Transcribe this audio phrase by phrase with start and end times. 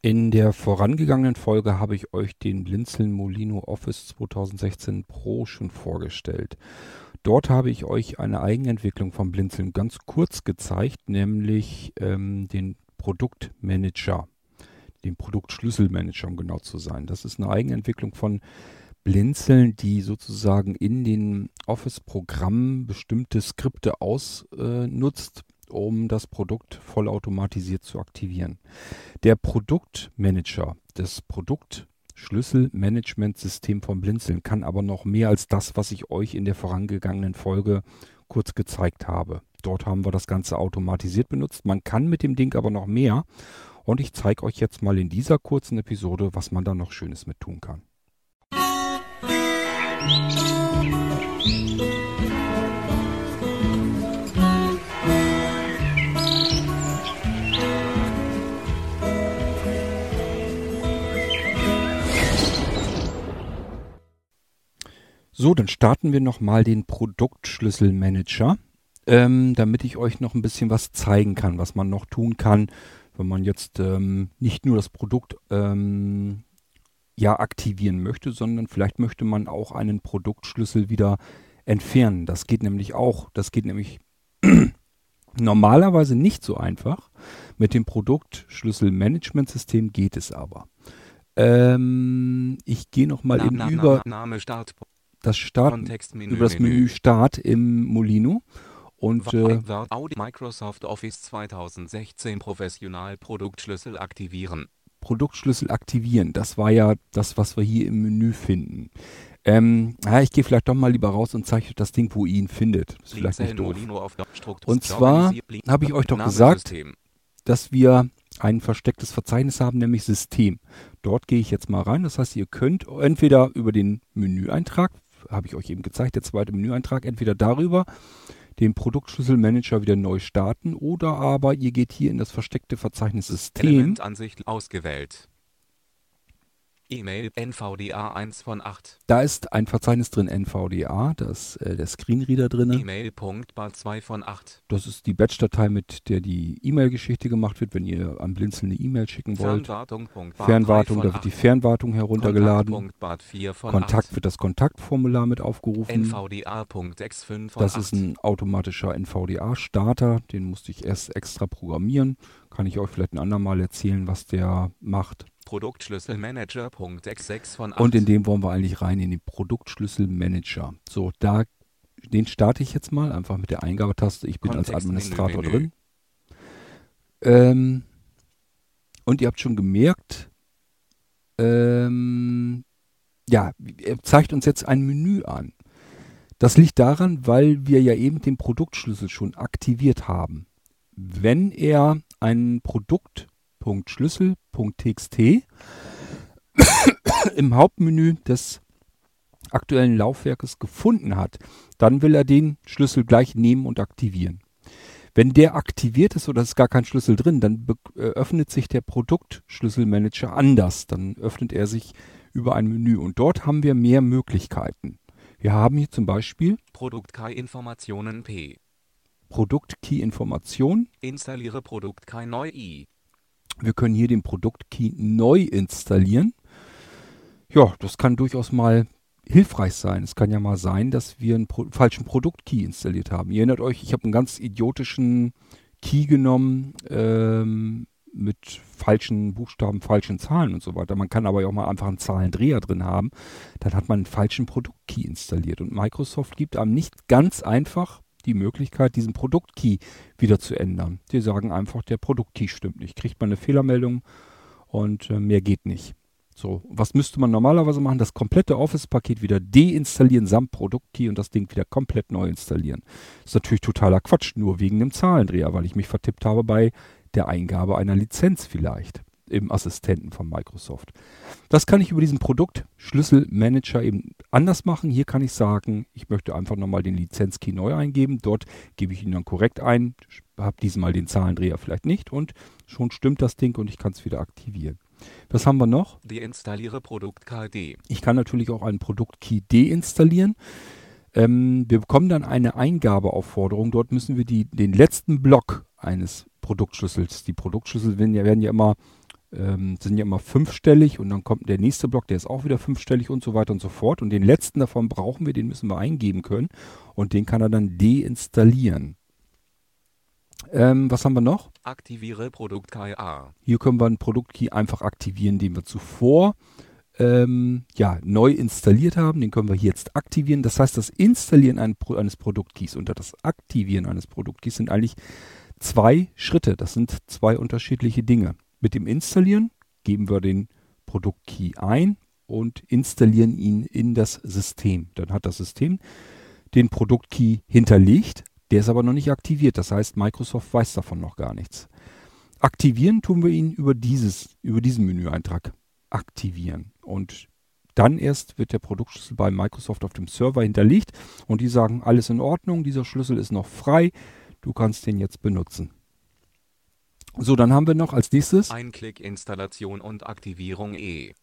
[0.00, 6.56] In der vorangegangenen Folge habe ich euch den Blinzeln Molino Office 2016 Pro schon vorgestellt.
[7.24, 14.28] Dort habe ich euch eine Eigenentwicklung von Blinzeln ganz kurz gezeigt, nämlich ähm, den Produktmanager,
[15.04, 17.06] den Produktschlüsselmanager, um genau zu sein.
[17.06, 18.40] Das ist eine Eigenentwicklung von
[19.02, 28.00] Blinzeln, die sozusagen in den Office-Programmen bestimmte Skripte ausnutzt, äh, um das Produkt vollautomatisiert zu
[28.00, 28.58] aktivieren.
[29.22, 36.34] Der Produktmanager, das Produktschlüsselmanagementsystem von Blinzeln kann aber noch mehr als das, was ich euch
[36.34, 37.82] in der vorangegangenen Folge
[38.28, 39.42] kurz gezeigt habe.
[39.62, 41.64] Dort haben wir das Ganze automatisiert benutzt.
[41.64, 43.24] Man kann mit dem Ding aber noch mehr.
[43.84, 47.26] Und ich zeige euch jetzt mal in dieser kurzen Episode, was man da noch Schönes
[47.26, 47.82] mit tun kann.
[65.40, 68.58] So, dann starten wir nochmal den Produktschlüsselmanager,
[69.06, 72.66] ähm, damit ich euch noch ein bisschen was zeigen kann, was man noch tun kann,
[73.16, 76.42] wenn man jetzt ähm, nicht nur das Produkt ähm,
[77.14, 81.18] ja aktivieren möchte, sondern vielleicht möchte man auch einen Produktschlüssel wieder
[81.66, 82.26] entfernen.
[82.26, 83.30] Das geht nämlich auch.
[83.32, 84.00] Das geht nämlich
[85.38, 87.10] normalerweise nicht so einfach.
[87.58, 90.66] Mit dem Produktschlüsselmanagementsystem geht es aber.
[91.36, 94.02] Ähm, ich gehe nochmal in über.
[94.04, 94.74] Name, Start
[95.28, 95.78] das Start,
[96.14, 98.42] über das Menü Start im Molino.
[98.96, 99.60] Und äh,
[100.16, 104.66] Microsoft Office 2016 Professional Produktschlüssel aktivieren.
[105.00, 108.90] Produktschlüssel aktivieren, das war ja das, was wir hier im Menü finden.
[109.44, 112.26] Ähm, ja, ich gehe vielleicht doch mal lieber raus und zeige euch das Ding, wo
[112.26, 112.96] ihr ihn findet.
[113.00, 113.76] Das ist vielleicht nicht doof.
[114.66, 115.32] Und zwar
[115.68, 116.74] habe ich euch doch gesagt,
[117.44, 120.58] dass wir ein verstecktes Verzeichnis haben, nämlich System.
[121.02, 122.02] Dort gehe ich jetzt mal rein.
[122.02, 124.90] Das heißt, ihr könnt entweder über den Menüeintrag
[125.28, 127.84] habe ich euch eben gezeigt, der zweite Menüeintrag, entweder darüber
[128.58, 133.68] den Produktschlüsselmanager wieder neu starten oder aber ihr geht hier in das versteckte Verzeichnis System.
[133.68, 135.28] Elementansicht ausgewählt.
[136.90, 138.98] E-Mail NVDA 1 von 8.
[139.06, 142.72] Da ist ein Verzeichnis drin NVDA, da ist äh, der Screenreader drin.
[142.72, 144.62] E-Mail.bar 2 von 8.
[144.68, 148.80] Das ist die Batch-Datei, mit der die E-Mail-Geschichte gemacht wird, wenn ihr am Blinzeln eine
[148.80, 149.66] E-Mail schicken wollt.
[149.66, 150.08] Fernwartung.
[150.34, 152.92] Fernwartung, da wird die Fernwartung heruntergeladen.
[153.60, 156.04] Kontakt wird das Kontaktformular mit aufgerufen.
[156.04, 157.80] NVDA.x5 von Das 8.
[157.80, 162.16] ist ein automatischer NVDA-Starter, den musste ich erst extra programmieren.
[162.50, 165.26] Kann ich euch vielleicht ein andermal erzählen, was der macht.
[165.48, 167.80] Produktschlüsselmanager.x6 von 8.
[167.80, 170.74] Und in dem wollen wir eigentlich rein, in den Produktschlüsselmanager.
[170.86, 171.44] So, da,
[172.04, 174.26] den starte ich jetzt mal, einfach mit der Eingabetaste.
[174.26, 175.72] Ich bin Kontext als Administrator drin.
[177.22, 177.84] Ähm,
[179.06, 180.28] und ihr habt schon gemerkt,
[181.38, 182.66] ähm,
[183.30, 185.54] ja, er zeigt uns jetzt ein Menü an.
[186.38, 190.46] Das liegt daran, weil wir ja eben den Produktschlüssel schon aktiviert haben.
[190.94, 193.27] Wenn er ein Produkt
[193.86, 195.18] Schlüssel.txt
[197.36, 198.60] im Hauptmenü des
[199.50, 201.38] aktuellen Laufwerkes gefunden hat,
[201.78, 204.40] dann will er den Schlüssel gleich nehmen und aktivieren.
[205.14, 208.82] Wenn der aktiviert ist oder ist gar kein Schlüssel drin, dann äh, öffnet sich der
[208.82, 210.86] Produktschlüsselmanager anders.
[210.86, 211.92] Dann öffnet er sich
[212.32, 214.98] über ein Menü und dort haben wir mehr Möglichkeiten.
[215.38, 218.58] Wir haben hier zum Beispiel Produkt-Key-Informationen P.
[219.28, 220.88] Produkt-Key-Information.
[221.00, 222.86] Installiere Produkt-Key neu I.
[223.60, 226.32] Wir können hier den Produktkey neu installieren.
[227.52, 228.86] Ja, das kann durchaus mal
[229.26, 230.02] hilfreich sein.
[230.02, 233.30] Es kann ja mal sein, dass wir einen Pro falschen Produktkey installiert haben.
[233.30, 235.32] Ihr erinnert euch, ich habe einen ganz idiotischen
[235.82, 240.96] Key genommen ähm, mit falschen Buchstaben, falschen Zahlen und so weiter.
[240.96, 243.10] Man kann aber auch mal einfach einen Zahlendreher drin haben.
[243.60, 245.60] Dann hat man einen falschen Produktkey installiert.
[245.60, 249.78] Und Microsoft gibt einem nicht ganz einfach die Möglichkeit, diesen Produktkey
[250.18, 251.00] wieder zu ändern.
[251.10, 252.94] Die sagen einfach, der Produktkey stimmt nicht.
[252.94, 254.02] Kriegt man eine Fehlermeldung
[254.66, 255.94] und äh, mehr geht nicht.
[256.36, 257.98] So, was müsste man normalerweise machen?
[257.98, 262.82] Das komplette Office-Paket wieder deinstallieren samt Produktkey und das Ding wieder komplett neu installieren.
[263.22, 266.70] Das ist natürlich totaler Quatsch, nur wegen dem Zahlendreher, weil ich mich vertippt habe bei
[267.14, 270.92] der Eingabe einer Lizenz vielleicht im Assistenten von Microsoft.
[271.48, 274.90] Das kann ich über diesen Produktschlüsselmanager eben anders machen.
[274.90, 278.18] Hier kann ich sagen, ich möchte einfach nochmal den Lizenzkey neu eingeben.
[278.22, 278.44] Dort
[278.76, 279.94] gebe ich ihn dann korrekt ein,
[280.36, 282.32] habe diesmal den Zahlendreher vielleicht nicht und
[282.66, 284.78] schon stimmt das Ding und ich kann es wieder aktivieren.
[285.30, 286.00] Was haben wir noch?
[286.02, 287.76] Deinstalliere Produkt-KD.
[287.88, 290.34] Ich kann natürlich auch einen Produkt-Key deinstallieren.
[291.14, 293.70] Ähm, wir bekommen dann eine Eingabeaufforderung.
[293.70, 298.50] Dort müssen wir die, den letzten Block eines Produktschlüssels, die Produktschlüssel werden ja, werden ja
[298.50, 298.74] immer
[299.32, 302.58] ähm, sind ja immer fünfstellig und dann kommt der nächste Block, der ist auch wieder
[302.58, 304.02] fünfstellig und so weiter und so fort.
[304.02, 306.48] Und den letzten davon brauchen wir, den müssen wir eingeben können
[306.94, 308.96] und den kann er dann deinstallieren.
[310.52, 311.50] Ähm, was haben wir noch?
[311.62, 313.34] Aktiviere Produkt KA.
[313.40, 316.36] Hier können wir einen Produktkey einfach aktivieren, den wir zuvor
[316.98, 319.20] ähm, ja, neu installiert haben.
[319.20, 320.42] Den können wir hier jetzt aktivieren.
[320.42, 324.94] Das heißt, das Installieren ein, eines Produktkeys und das Aktivieren eines Produktkeys sind eigentlich
[325.58, 326.56] zwei Schritte.
[326.56, 328.34] Das sind zwei unterschiedliche Dinge.
[328.60, 329.50] Mit dem Installieren
[329.84, 330.48] geben wir den
[330.86, 331.96] Produktkey ein
[332.26, 334.88] und installieren ihn in das System.
[334.94, 335.78] Dann hat das System
[336.54, 339.58] den Produktkey hinterlegt, der ist aber noch nicht aktiviert.
[339.58, 341.68] Das heißt, Microsoft weiß davon noch gar nichts.
[342.38, 345.52] Aktivieren tun wir ihn über, dieses, über diesen Menüeintrag.
[345.90, 346.72] Aktivieren.
[346.82, 347.28] Und
[347.74, 350.92] dann erst wird der Produktschlüssel bei Microsoft auf dem Server hinterlegt
[351.26, 353.92] und die sagen, alles in Ordnung, dieser Schlüssel ist noch frei,
[354.40, 355.70] du kannst den jetzt benutzen.
[357.16, 361.14] So, dann haben wir noch als nächstes Einklick-Installation und Aktivierung E.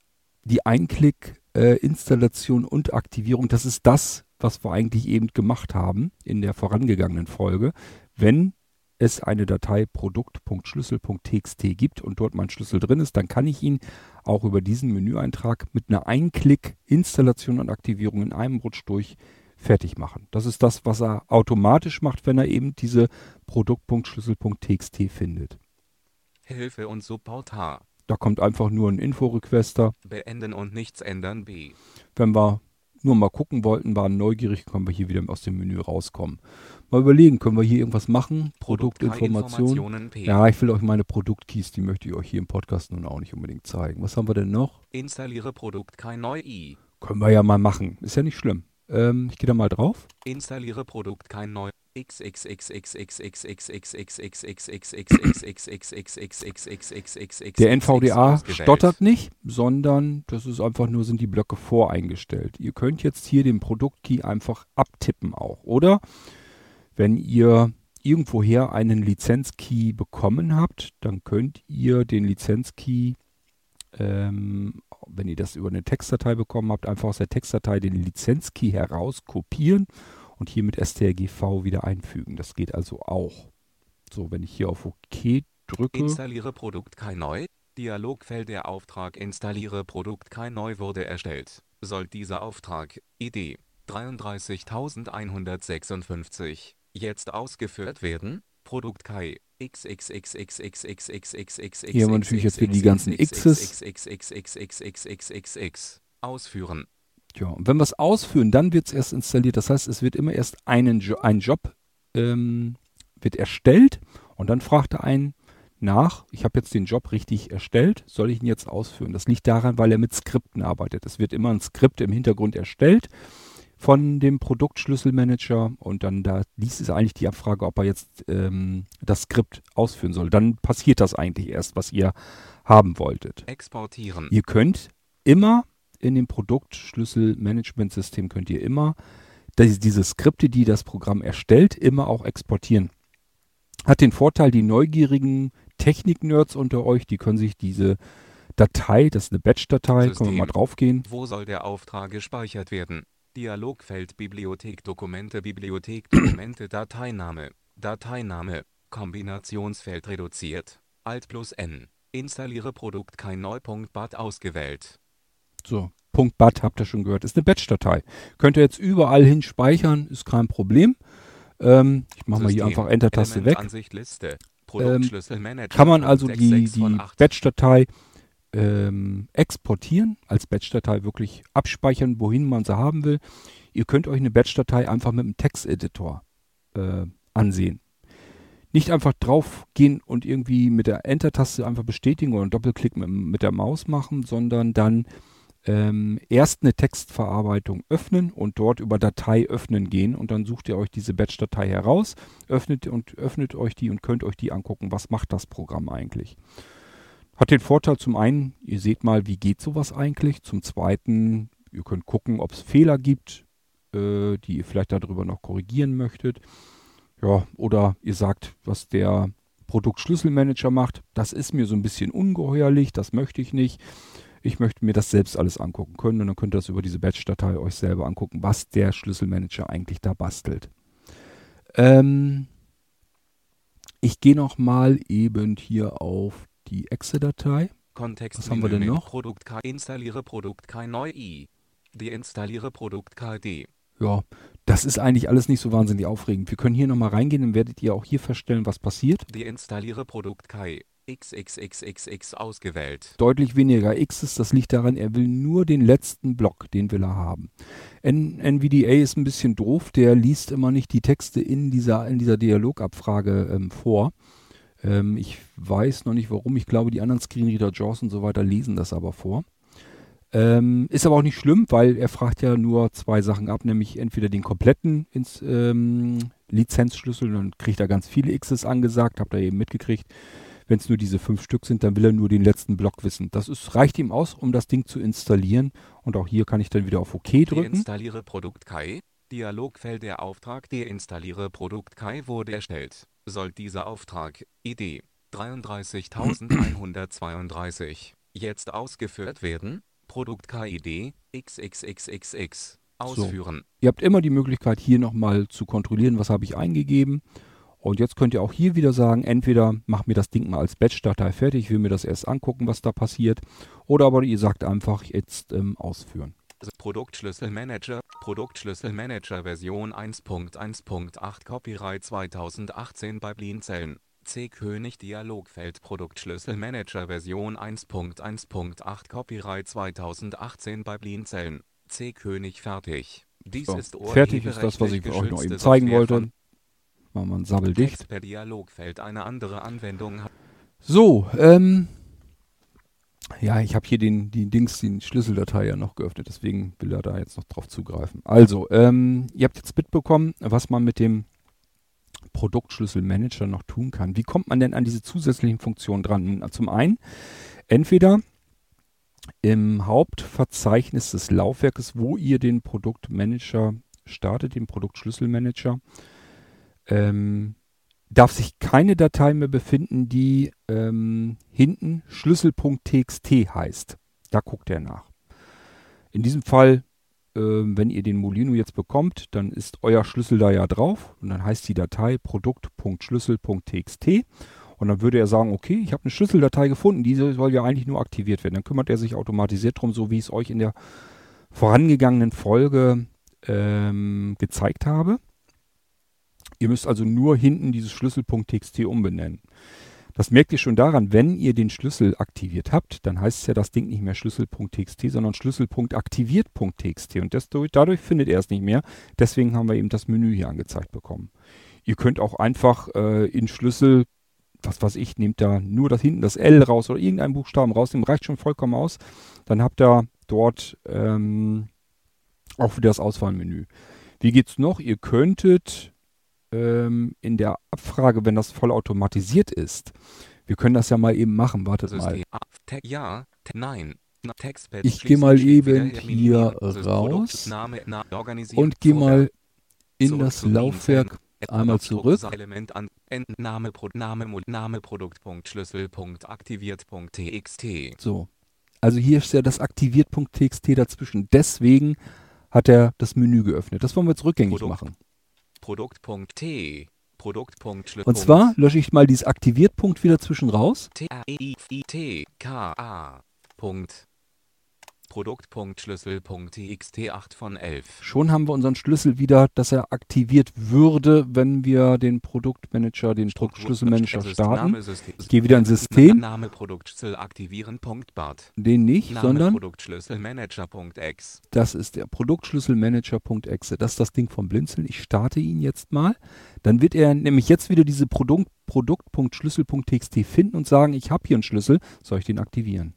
[0.43, 3.47] die Einklick-Installation äh, und Aktivierung.
[3.47, 7.71] Das ist das, was wir eigentlich eben gemacht haben in der vorangegangenen Folge.
[8.15, 8.53] Wenn
[8.97, 13.79] es eine Datei produkt.schlüssel.txt gibt und dort mein Schlüssel drin ist, dann kann ich ihn
[14.23, 19.17] auch über diesen Menüeintrag mit einer Einklick-Installation und Aktivierung in einem Rutsch durch
[19.57, 20.27] fertig machen.
[20.31, 23.07] Das ist das, was er automatisch macht, wenn er eben diese
[23.47, 25.57] Produkt.schlüssel.txt findet.
[26.45, 27.81] Hilfe und Support H.
[28.07, 29.93] Da kommt einfach nur ein Info-Requester.
[30.07, 31.71] Beenden und nichts ändern B.
[32.15, 32.61] Wenn wir
[33.01, 36.39] nur mal gucken wollten, waren neugierig, können wir hier wieder aus dem Menü rauskommen.
[36.91, 38.53] Mal überlegen, können wir hier irgendwas machen?
[38.59, 40.11] Produktinformationen.
[40.13, 43.19] Ja, ich will euch meine Produktkeys, die möchte ich euch hier im Podcast nun auch
[43.19, 44.03] nicht unbedingt zeigen.
[44.03, 44.81] Was haben wir denn noch?
[44.91, 46.77] Installiere Produkt kein neu I.
[46.99, 47.97] Können wir ja mal machen.
[48.01, 48.65] Ist ja nicht schlimm.
[48.89, 50.07] Ähm, ich gehe da mal drauf.
[50.25, 51.69] Installiere Produkt kein neu
[57.57, 62.59] Der NVDA stottert nicht, sondern das ist einfach nur, sind die Blöcke voreingestellt.
[62.59, 65.63] Ihr könnt jetzt hier den Produktkey einfach abtippen auch.
[65.63, 66.01] Oder
[66.95, 67.71] wenn ihr
[68.03, 73.15] irgendwoher einen Lizenzkey bekommen habt, dann könnt ihr den Lizenzkey,
[73.97, 78.71] ähm, wenn ihr das über eine Textdatei bekommen habt, einfach aus der Textdatei den Lizenzkey
[78.71, 79.87] herauskopieren
[80.37, 82.35] und hier mit strgv wieder einfügen.
[82.35, 83.49] Das geht also auch.
[84.11, 85.99] So, wenn ich hier auf OK drücke.
[85.99, 87.45] Installiere Produkt kein neu.
[87.77, 91.61] Dialogfeld der Auftrag Installiere Produkt kein neu wurde erstellt.
[91.81, 98.41] Soll dieser Auftrag ID 33156 jetzt ausgeführt werden?
[98.65, 99.37] Produkt Kai
[101.93, 103.81] Hier haben wir natürlich jetzt wieder die ganzen X's.
[106.19, 106.85] Ausführen.
[107.37, 109.55] Ja, und wenn wir es ausführen, dann wird es erst installiert.
[109.55, 111.73] Das heißt, es wird immer erst einen jo ein Job
[112.13, 112.75] ähm,
[113.19, 113.99] wird erstellt
[114.35, 115.33] und dann fragt er einen
[115.79, 119.13] nach, ich habe jetzt den Job richtig erstellt, soll ich ihn jetzt ausführen?
[119.13, 121.05] Das liegt daran, weil er mit Skripten arbeitet.
[121.05, 123.07] Es wird immer ein Skript im Hintergrund erstellt
[123.85, 128.87] von dem Produktschlüsselmanager und dann da liest es eigentlich die Abfrage, ob er jetzt ähm,
[128.99, 130.31] das Skript ausführen soll.
[130.31, 132.13] Dann passiert das eigentlich erst, was ihr
[132.63, 133.43] haben wolltet.
[133.45, 134.27] Exportieren.
[134.31, 134.89] Ihr könnt
[135.23, 135.65] immer
[135.99, 138.95] in dem Produktschlüsselmanagementsystem könnt ihr immer
[139.55, 142.89] das, diese Skripte, die das Programm erstellt, immer auch exportieren.
[143.85, 147.97] Hat den Vorteil, die neugierigen Technik-Nerds unter euch, die können sich diese
[148.55, 151.03] Datei, das ist eine Batch-Datei, können wir mal draufgehen.
[151.07, 153.05] Wo soll der Auftrag gespeichert werden?
[153.35, 163.41] Dialogfeld Bibliothek Dokumente Bibliothek Dokumente Dateiname Dateiname Kombinationsfeld reduziert Alt plus N Installiere Produkt kein
[163.41, 164.99] Neupunkt.bat ausgewählt.
[165.67, 165.91] So,
[166.37, 168.03] .bat habt ihr schon gehört, ist eine Batch-Datei.
[168.37, 170.95] Könnt ihr jetzt überall hin speichern, ist kein Problem.
[171.59, 173.57] Ähm, ich mache mal hier einfach Enter-Taste weg.
[174.79, 175.09] Ähm,
[175.69, 177.85] kann man also die, die Batch-Datei
[178.55, 183.19] ähm, exportieren, als Batch-Datei wirklich abspeichern, wohin man sie haben will.
[183.73, 186.23] Ihr könnt euch eine Batch-Datei einfach mit einem Texteditor
[186.73, 187.81] äh, ansehen.
[188.71, 193.41] Nicht einfach draufgehen und irgendwie mit der Enter-Taste einfach bestätigen oder einen Doppelklick mit, mit
[193.41, 195.05] der Maus machen, sondern dann
[195.65, 200.77] ähm, erst eine Textverarbeitung öffnen und dort über Datei öffnen gehen und dann sucht ihr
[200.77, 202.15] euch diese Batch-Datei heraus,
[202.47, 206.37] öffnet und öffnet euch die und könnt euch die angucken, was macht das Programm eigentlich.
[207.35, 210.41] Hat den Vorteil zum einen, ihr seht mal, wie geht sowas eigentlich.
[210.43, 213.45] Zum zweiten, ihr könnt gucken, ob es Fehler gibt,
[213.93, 216.39] äh, die ihr vielleicht darüber noch korrigieren möchtet.
[217.21, 219.29] Ja, oder ihr sagt, was der
[219.67, 223.81] Produktschlüsselmanager macht, das ist mir so ein bisschen ungeheuerlich, das möchte ich nicht.
[224.41, 226.99] Ich möchte mir das selbst alles angucken können und dann könnt ihr das über diese
[226.99, 230.69] Batch-Datei euch selber angucken, was der Schlüsselmanager eigentlich da bastelt.
[231.73, 232.47] Ähm,
[234.01, 237.69] ich gehe nochmal eben hier auf die Exe-Datei.
[237.93, 239.07] Kontext Was haben wir denn noch?
[239.07, 241.47] Produkt K installiere Produkt K neu i.
[241.93, 243.67] Deinstalliere Produkt KD.
[243.99, 244.21] Ja,
[244.65, 246.49] das ist eigentlich alles nicht so wahnsinnig aufregend.
[246.51, 249.23] Wir können hier nochmal reingehen, dann werdet ihr auch hier feststellen, was passiert.
[249.33, 253.13] Deinstalliere Produkt K XXXXX ausgewählt.
[253.17, 257.15] Deutlich weniger X's, das liegt daran, er will nur den letzten Block, den will er
[257.15, 257.51] haben.
[258.01, 262.17] N NVDA ist ein bisschen doof, der liest immer nicht die Texte in dieser, in
[262.17, 264.13] dieser Dialogabfrage ähm, vor.
[264.85, 268.43] Ähm, ich weiß noch nicht warum, ich glaube, die anderen Screenreader, JAWS und so weiter
[268.43, 269.43] lesen das aber vor.
[270.31, 273.97] Ähm, ist aber auch nicht schlimm, weil er fragt ja nur zwei Sachen ab, nämlich
[273.97, 279.39] entweder den kompletten ins, ähm, Lizenzschlüssel, dann kriegt er ganz viele X's angesagt, habt ihr
[279.39, 280.05] eben mitgekriegt.
[280.67, 283.29] Wenn es nur diese fünf Stück sind, dann will er nur den letzten Block wissen.
[283.31, 285.71] Das ist, reicht ihm aus, um das Ding zu installieren.
[286.01, 287.73] Und auch hier kann ich dann wieder auf OK drücken.
[287.73, 288.99] Deinstalliere Produkt Kai.
[289.31, 293.07] Dialogfeld Der Auftrag Deinstalliere Produkt Kai wurde erstellt.
[293.27, 299.81] Soll dieser Auftrag ID 33132 jetzt ausgeführt werden?
[300.07, 303.63] Produkt KID XXXXX ausführen.
[303.81, 307.23] Ihr habt immer die Möglichkeit, hier nochmal zu kontrollieren, was habe ich eingegeben.
[307.79, 310.75] Und jetzt könnt ihr auch hier wieder sagen, entweder macht mir das Ding mal als
[310.75, 313.39] Batch-Datei fertig, ich will mir das erst angucken, was da passiert.
[313.87, 316.35] Oder aber ihr sagt einfach jetzt ähm, ausführen.
[316.77, 323.99] Produktschlüsselmanager Produktschlüsselmanager Version 1.1.8 Copyright 2018 bei Blinzeln.
[324.23, 324.49] C.
[324.49, 331.61] König Dialogfeld Produktschlüsselmanager Version 1.1.8 Copyright 2018 bei Blinzeln.
[331.87, 332.13] C.
[332.13, 333.27] König fertig.
[333.41, 336.31] Dies So, ist fertig ist das, was ich euch noch eben zeigen wollte.
[337.13, 337.89] Machen wir einen Sabbel dicht.
[337.89, 340.23] Text per Dialogfeld eine andere Anwendung.
[340.79, 341.89] So, ähm,
[343.41, 347.01] ja, ich habe hier den, die Dings, die Schlüsseldatei ja noch geöffnet, deswegen will er
[347.01, 348.21] da jetzt noch drauf zugreifen.
[348.23, 351.25] Also, ähm, ihr habt jetzt mitbekommen, was man mit dem
[352.33, 354.15] Produktschlüsselmanager noch tun kann.
[354.15, 356.45] Wie kommt man denn an diese zusätzlichen Funktionen dran?
[356.51, 356.97] Zum einen,
[357.67, 358.19] entweder
[359.41, 363.73] im Hauptverzeichnis des Laufwerkes, wo ihr den Produktmanager
[364.05, 365.79] startet, den Produktschlüsselmanager,
[366.87, 367.55] ähm,
[368.09, 373.97] darf sich keine Datei mehr befinden, die ähm, hinten Schlüssel.txt heißt.
[374.31, 375.05] Da guckt er nach.
[376.11, 376.83] In diesem Fall,
[377.35, 381.29] ähm, wenn ihr den Molino jetzt bekommt, dann ist euer Schlüssel da ja drauf und
[381.29, 384.07] dann heißt die Datei produkt.schlüssel.txt
[384.77, 387.87] und dann würde er sagen, okay, ich habe eine Schlüsseldatei gefunden, diese soll ja eigentlich
[387.87, 388.55] nur aktiviert werden.
[388.55, 390.73] Dann kümmert er sich automatisiert drum, so wie ich es euch in der
[391.51, 393.07] vorangegangenen Folge
[393.47, 395.19] ähm, gezeigt habe.
[396.65, 399.39] Ihr müsst also nur hinten dieses Schlüssel.txt umbenennen.
[400.15, 403.53] Das merkt ihr schon daran, wenn ihr den Schlüssel aktiviert habt, dann heißt es ja
[403.53, 408.81] das Ding nicht mehr Schlüssel.txt, sondern Schlüssel.aktiviert.txt und das, dadurch findet er es nicht mehr.
[409.19, 411.29] Deswegen haben wir eben das Menü hier angezeigt bekommen.
[411.83, 414.05] Ihr könnt auch einfach äh, in Schlüssel,
[414.63, 418.05] was weiß ich, nehmt da nur das hinten das L raus oder irgendeinen Buchstaben rausnehmen,
[418.05, 418.97] reicht schon vollkommen aus.
[419.45, 421.67] Dann habt ihr dort ähm,
[422.57, 423.65] auch wieder das Auswahlmenü.
[424.19, 424.79] Wie geht's noch?
[424.79, 425.91] Ihr könntet
[426.51, 429.91] ähm, in der Abfrage, wenn das vollautomatisiert ist,
[430.45, 432.01] wir können das ja mal eben machen, wartet mal.
[432.01, 432.39] System A.
[432.65, 433.95] Te ja, nein.
[434.81, 437.47] Ich geh mal eben hier raus
[438.55, 439.31] Und geh Vorgang, mal
[439.99, 442.19] in das Laufwerk einmal zurück.
[442.31, 448.01] Element an, Entname, Pro, Name, Mo- Name, Produkt, Punkt, Schlüssel, Punkt, aktiviert, Punkt, txt.
[448.01, 448.27] So.
[448.81, 451.27] Also hier ist ja das aktiviert.txt dazwischen.
[451.31, 451.95] Deswegen
[452.51, 453.83] hat er das Menü geöffnet.
[453.83, 454.95] Das wollen wir jetzt rückgängig machen.
[455.65, 456.87] Produkt, Punkt, T.
[457.17, 460.91] Produkt, Punkt, Schlüssel, Und zwar lösche ich mal dieses Aktiviert-Punkt wieder zwischen raus.
[460.93, 463.23] T, A, E, I, T, K, A.
[463.57, 464.05] Punkt.
[465.07, 467.85] Produkt, Punkt, Schlüssel, Punkt, txt 8 von 11.
[468.01, 473.29] Schon haben wir unseren Schlüssel wieder, dass er aktiviert würde, wenn wir den Produktmanager, den
[473.29, 474.75] Produktschlüsselmanager starten.
[475.19, 476.19] Ich gehe wieder in System.
[476.19, 477.79] Name Produktschlüssel aktivieren.
[478.15, 478.51] Bart.
[478.55, 480.67] Den nicht, Name sondern Produktschlüsselmanager.
[480.67, 481.41] Punkt X.
[481.51, 483.77] das ist der Produktschlüsselmanager.exe.
[483.77, 484.85] Das ist das Ding vom Blinzeln.
[484.87, 486.15] Ich starte ihn jetzt mal.
[486.63, 491.35] Dann wird er nämlich jetzt wieder diese Produkt, Produkt.schlüssel.txt finden und sagen, ich habe hier
[491.35, 492.93] einen Schlüssel, soll ich den aktivieren?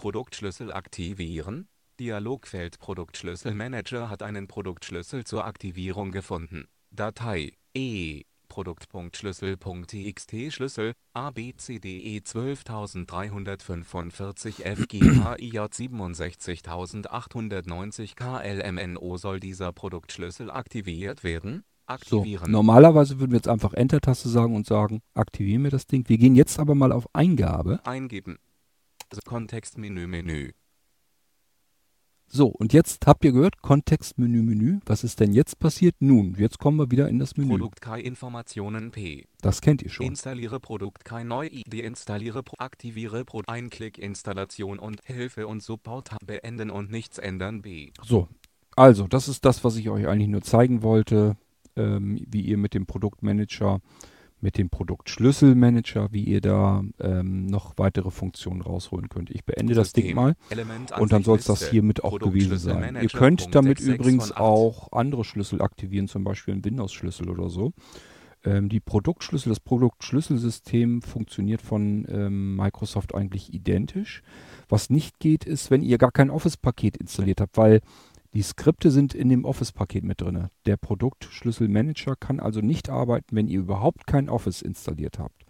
[0.00, 1.68] Produktschlüssel aktivieren.
[2.00, 6.64] Dialogfeld Produktschlüsselmanager hat einen Produktschlüssel zur Aktivierung gefunden.
[6.90, 8.22] Datei E.
[8.48, 15.68] Produkt.schlüssel.txt Schlüssel A B C D E 12345 FGHIJ
[16.14, 21.62] 67890 KLMNO soll dieser Produktschlüssel aktiviert werden?
[22.06, 22.50] So, Aktivieren.
[22.50, 26.08] normalerweise würden wir jetzt einfach Enter-Taste sagen und sagen, aktivieren wir das Ding.
[26.08, 27.84] Wir gehen jetzt aber mal auf Eingabe.
[27.84, 28.38] Eingeben.
[29.10, 30.52] Also Kontextmenü Menü.
[32.32, 34.78] So, und jetzt habt ihr gehört, Kontext, Menü.
[34.86, 35.96] Was ist denn jetzt passiert?
[35.98, 37.50] Nun, jetzt kommen wir wieder in das Menü.
[37.50, 39.26] Produkt Kai Informationen P.
[39.40, 40.06] Das kennt ihr schon.
[40.06, 46.70] Installiere Produkt Kai neu deinstalliere Pro aktiviere Pro Einklick Installation und Hilfe und Support beenden
[46.70, 47.90] und nichts ändern B.
[48.04, 48.28] So,
[48.76, 51.36] also das ist das, was ich euch eigentlich nur zeigen wollte,
[51.74, 53.80] ähm, wie ihr mit dem Produktmanager
[54.40, 59.30] mit dem Produktschlüsselmanager, wie ihr da ähm, noch weitere Funktionen rausholen könnt.
[59.30, 60.36] Ich beende das Ding mal
[60.98, 62.98] und dann soll es das hiermit auch gewesen sein.
[63.00, 67.72] Ihr könnt damit übrigens auch andere Schlüssel aktivieren, zum Beispiel einen Windows-Schlüssel oder so.
[68.42, 74.22] Ähm, die Produktschlüssel, das Produktschlüsselsystem funktioniert von ähm, Microsoft eigentlich identisch.
[74.68, 77.80] Was nicht geht, ist, wenn ihr gar kein Office-Paket installiert habt, weil
[78.32, 80.48] die Skripte sind in dem Office-Paket mit drin.
[80.66, 85.44] Der Produktschlüsselmanager kann also nicht arbeiten, wenn ihr überhaupt kein Office installiert habt.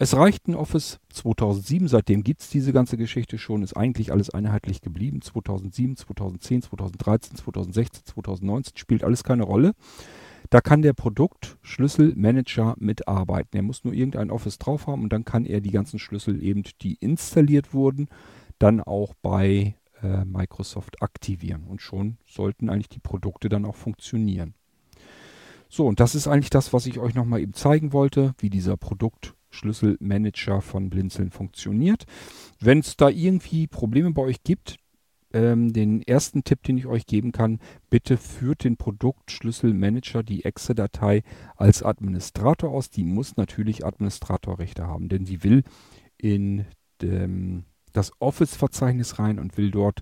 [0.00, 4.30] Es reicht ein Office 2007, seitdem gibt es diese ganze Geschichte schon, ist eigentlich alles
[4.30, 5.22] einheitlich geblieben.
[5.22, 9.72] 2007, 2010, 2013, 2016, 2019 spielt alles keine Rolle.
[10.50, 13.56] Da kann der Produktschlüsselmanager mitarbeiten.
[13.56, 16.62] Er muss nur irgendein Office drauf haben und dann kann er die ganzen Schlüssel eben,
[16.80, 18.08] die installiert wurden,
[18.60, 21.64] dann auch bei äh, Microsoft aktivieren.
[21.64, 24.54] Und schon sollten eigentlich die Produkte dann auch funktionieren.
[25.68, 28.76] So, und das ist eigentlich das, was ich euch nochmal eben zeigen wollte, wie dieser
[28.76, 32.04] Produktschlüsselmanager von Blinzeln funktioniert.
[32.58, 34.78] Wenn es da irgendwie Probleme bei euch gibt,
[35.34, 37.58] ähm, den ersten Tipp, den ich euch geben kann,
[37.90, 41.22] bitte führt den Produktschlüsselmanager, die Exe-Datei
[41.56, 42.88] als Administrator aus.
[42.88, 45.64] Die muss natürlich Administratorrechte haben, denn sie will
[46.16, 46.64] in
[47.02, 50.00] dem das Office-Verzeichnis rein und will dort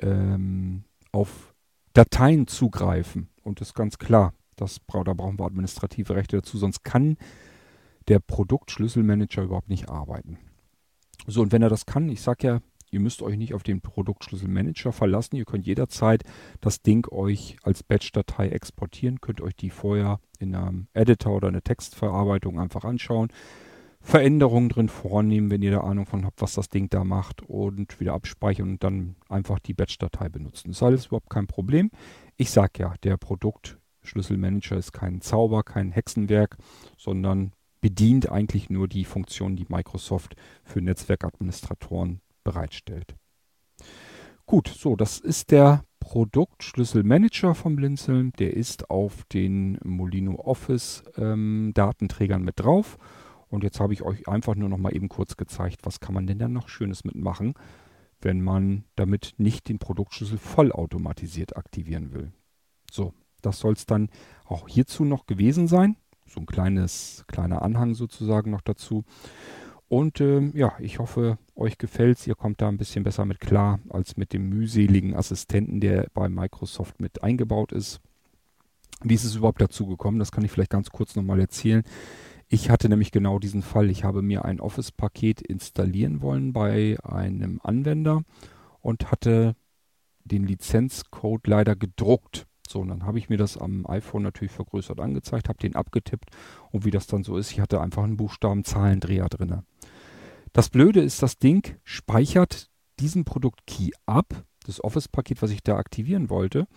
[0.00, 1.54] ähm, auf
[1.92, 3.28] Dateien zugreifen.
[3.42, 7.16] Und das ist ganz klar, das, da brauchen wir administrative Rechte dazu, sonst kann
[8.08, 10.38] der Produktschlüsselmanager überhaupt nicht arbeiten.
[11.26, 12.60] So, und wenn er das kann, ich sage ja,
[12.94, 15.36] ihr müsst euch nicht auf den Produktschlüsselmanager verlassen.
[15.36, 16.22] Ihr könnt jederzeit
[16.60, 21.62] das Ding euch als Batch-Datei exportieren, könnt euch die vorher in einem Editor oder einer
[21.62, 23.32] Textverarbeitung einfach anschauen.
[24.04, 27.98] Veränderungen drin vornehmen, wenn ihr da Ahnung von habt, was das Ding da macht und
[28.00, 30.68] wieder abspeichern und dann einfach die Batch-Datei benutzen.
[30.68, 31.90] Das ist alles überhaupt kein Problem.
[32.36, 36.58] Ich sage ja, der Produktschlüsselmanager ist kein Zauber, kein Hexenwerk,
[36.98, 43.14] sondern bedient eigentlich nur die Funktionen, die Microsoft für Netzwerkadministratoren bereitstellt.
[44.44, 48.32] Gut, so, das ist der Produktschlüsselmanager vom Blinzeln.
[48.38, 52.98] Der ist auf den Molino Office ähm, Datenträgern mit drauf
[53.54, 56.26] und jetzt habe ich euch einfach nur noch mal eben kurz gezeigt, was kann man
[56.26, 57.54] denn dann noch Schönes mitmachen,
[58.20, 62.32] wenn man damit nicht den Produktschlüssel vollautomatisiert aktivieren will.
[62.90, 64.10] So, das soll es dann
[64.44, 65.96] auch hierzu noch gewesen sein.
[66.26, 69.04] So ein kleines, kleiner Anhang sozusagen noch dazu.
[69.88, 72.26] Und ähm, ja, ich hoffe, euch gefällt's.
[72.26, 76.28] Ihr kommt da ein bisschen besser mit klar als mit dem mühseligen Assistenten, der bei
[76.28, 78.00] Microsoft mit eingebaut ist.
[79.02, 80.18] Wie ist es überhaupt dazu gekommen?
[80.18, 81.84] Das kann ich vielleicht ganz kurz nochmal erzählen.
[82.54, 83.90] Ich hatte nämlich genau diesen Fall.
[83.90, 88.22] Ich habe mir ein Office-Paket installieren wollen bei einem Anwender
[88.80, 89.56] und hatte
[90.22, 92.46] den Lizenzcode leider gedruckt.
[92.68, 96.30] So, und dann habe ich mir das am iPhone natürlich vergrößert angezeigt, habe den abgetippt
[96.70, 99.62] und wie das dann so ist, ich hatte einfach einen Buchstaben-Zahlendreher drin.
[100.52, 106.30] Das Blöde ist, das Ding speichert diesen Produkt-Key ab, das Office-Paket, was ich da aktivieren
[106.30, 106.68] wollte,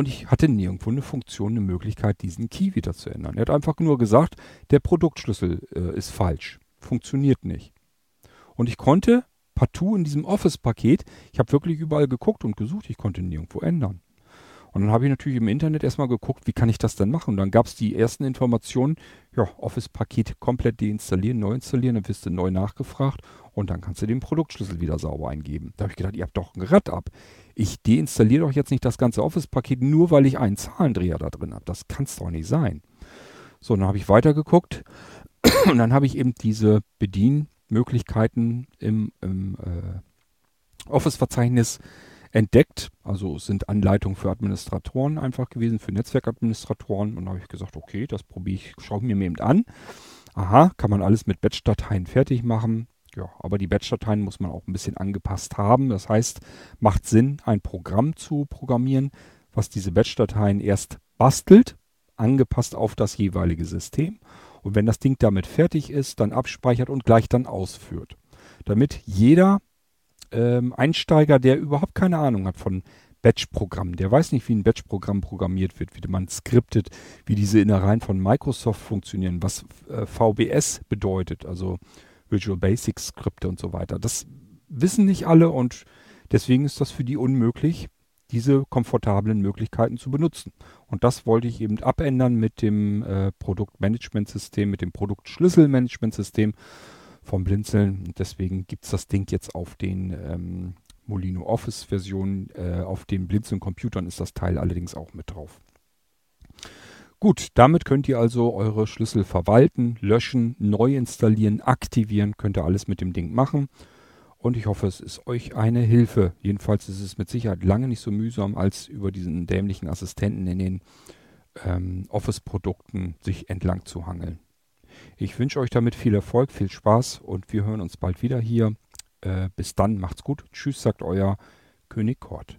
[0.00, 3.36] und ich hatte nirgendwo eine Funktion, eine Möglichkeit, diesen Key wieder zu ändern.
[3.36, 4.34] Er hat einfach nur gesagt,
[4.70, 7.74] der Produktschlüssel äh, ist falsch, funktioniert nicht.
[8.54, 12.96] Und ich konnte partout in diesem Office-Paket, ich habe wirklich überall geguckt und gesucht, ich
[12.96, 14.00] konnte nirgendwo ändern.
[14.72, 17.32] Und dann habe ich natürlich im Internet erstmal geguckt, wie kann ich das denn machen?
[17.32, 18.96] Und dann gab es die ersten Informationen,
[19.36, 23.20] ja, Office-Paket komplett deinstallieren, neu installieren, dann wirst du neu nachgefragt
[23.52, 25.72] und dann kannst du den Produktschlüssel wieder sauber eingeben.
[25.76, 27.10] Da habe ich gedacht, ihr habt doch ein Rad ab.
[27.54, 31.54] Ich deinstalliere doch jetzt nicht das ganze Office-Paket, nur weil ich einen Zahlendreher da drin
[31.54, 31.64] habe.
[31.64, 32.82] Das kann es doch nicht sein.
[33.60, 34.84] So, dann habe ich weitergeguckt
[35.70, 41.78] und dann habe ich eben diese Bedienmöglichkeiten im, im äh, Office-Verzeichnis
[42.32, 42.90] entdeckt.
[43.02, 47.16] Also es sind Anleitungen für Administratoren einfach gewesen, für Netzwerkadministratoren.
[47.16, 49.64] Und da habe ich gesagt, okay, das probiere ich, schaue mir eben an.
[50.34, 52.86] Aha, kann man alles mit Batch-Dateien fertig machen.
[53.20, 55.90] Ja, aber die Batch-Dateien muss man auch ein bisschen angepasst haben.
[55.90, 56.40] Das heißt,
[56.78, 59.10] macht Sinn, ein Programm zu programmieren,
[59.52, 61.76] was diese Batch-Dateien erst bastelt,
[62.16, 64.20] angepasst auf das jeweilige System.
[64.62, 68.16] Und wenn das Ding damit fertig ist, dann abspeichert und gleich dann ausführt.
[68.64, 69.58] Damit jeder
[70.32, 72.82] ähm, Einsteiger, der überhaupt keine Ahnung hat von
[73.20, 76.88] Batch-Programmen, der weiß nicht, wie ein Batch-Programm programmiert wird, wie man skriptet,
[77.26, 81.76] wie diese Innereien von Microsoft funktionieren, was äh, VBS bedeutet, also
[82.30, 83.98] Visual Basic Skripte und so weiter.
[83.98, 84.26] Das
[84.68, 85.84] wissen nicht alle und
[86.30, 87.88] deswegen ist das für die unmöglich,
[88.30, 90.52] diese komfortablen Möglichkeiten zu benutzen.
[90.86, 96.54] Und das wollte ich eben abändern mit dem äh, Produktmanagementsystem, mit dem Produktschlüsselmanagementsystem
[97.22, 98.04] vom Blinzeln.
[98.06, 100.74] Und deswegen gibt es das Ding jetzt auf den ähm,
[101.06, 102.50] Molino Office Versionen.
[102.54, 105.60] Äh, auf den Blinzeln Computern ist das Teil allerdings auch mit drauf.
[107.20, 112.88] Gut, damit könnt ihr also eure Schlüssel verwalten, löschen, neu installieren, aktivieren, könnt ihr alles
[112.88, 113.68] mit dem Ding machen.
[114.38, 116.32] Und ich hoffe, es ist euch eine Hilfe.
[116.40, 120.58] Jedenfalls ist es mit Sicherheit lange nicht so mühsam, als über diesen dämlichen Assistenten in
[120.58, 120.80] den
[121.62, 124.38] ähm, Office-Produkten sich entlang zu hangeln.
[125.18, 128.72] Ich wünsche euch damit viel Erfolg, viel Spaß und wir hören uns bald wieder hier.
[129.20, 130.44] Äh, bis dann, macht's gut.
[130.52, 131.36] Tschüss, sagt euer
[131.90, 132.58] König Kort.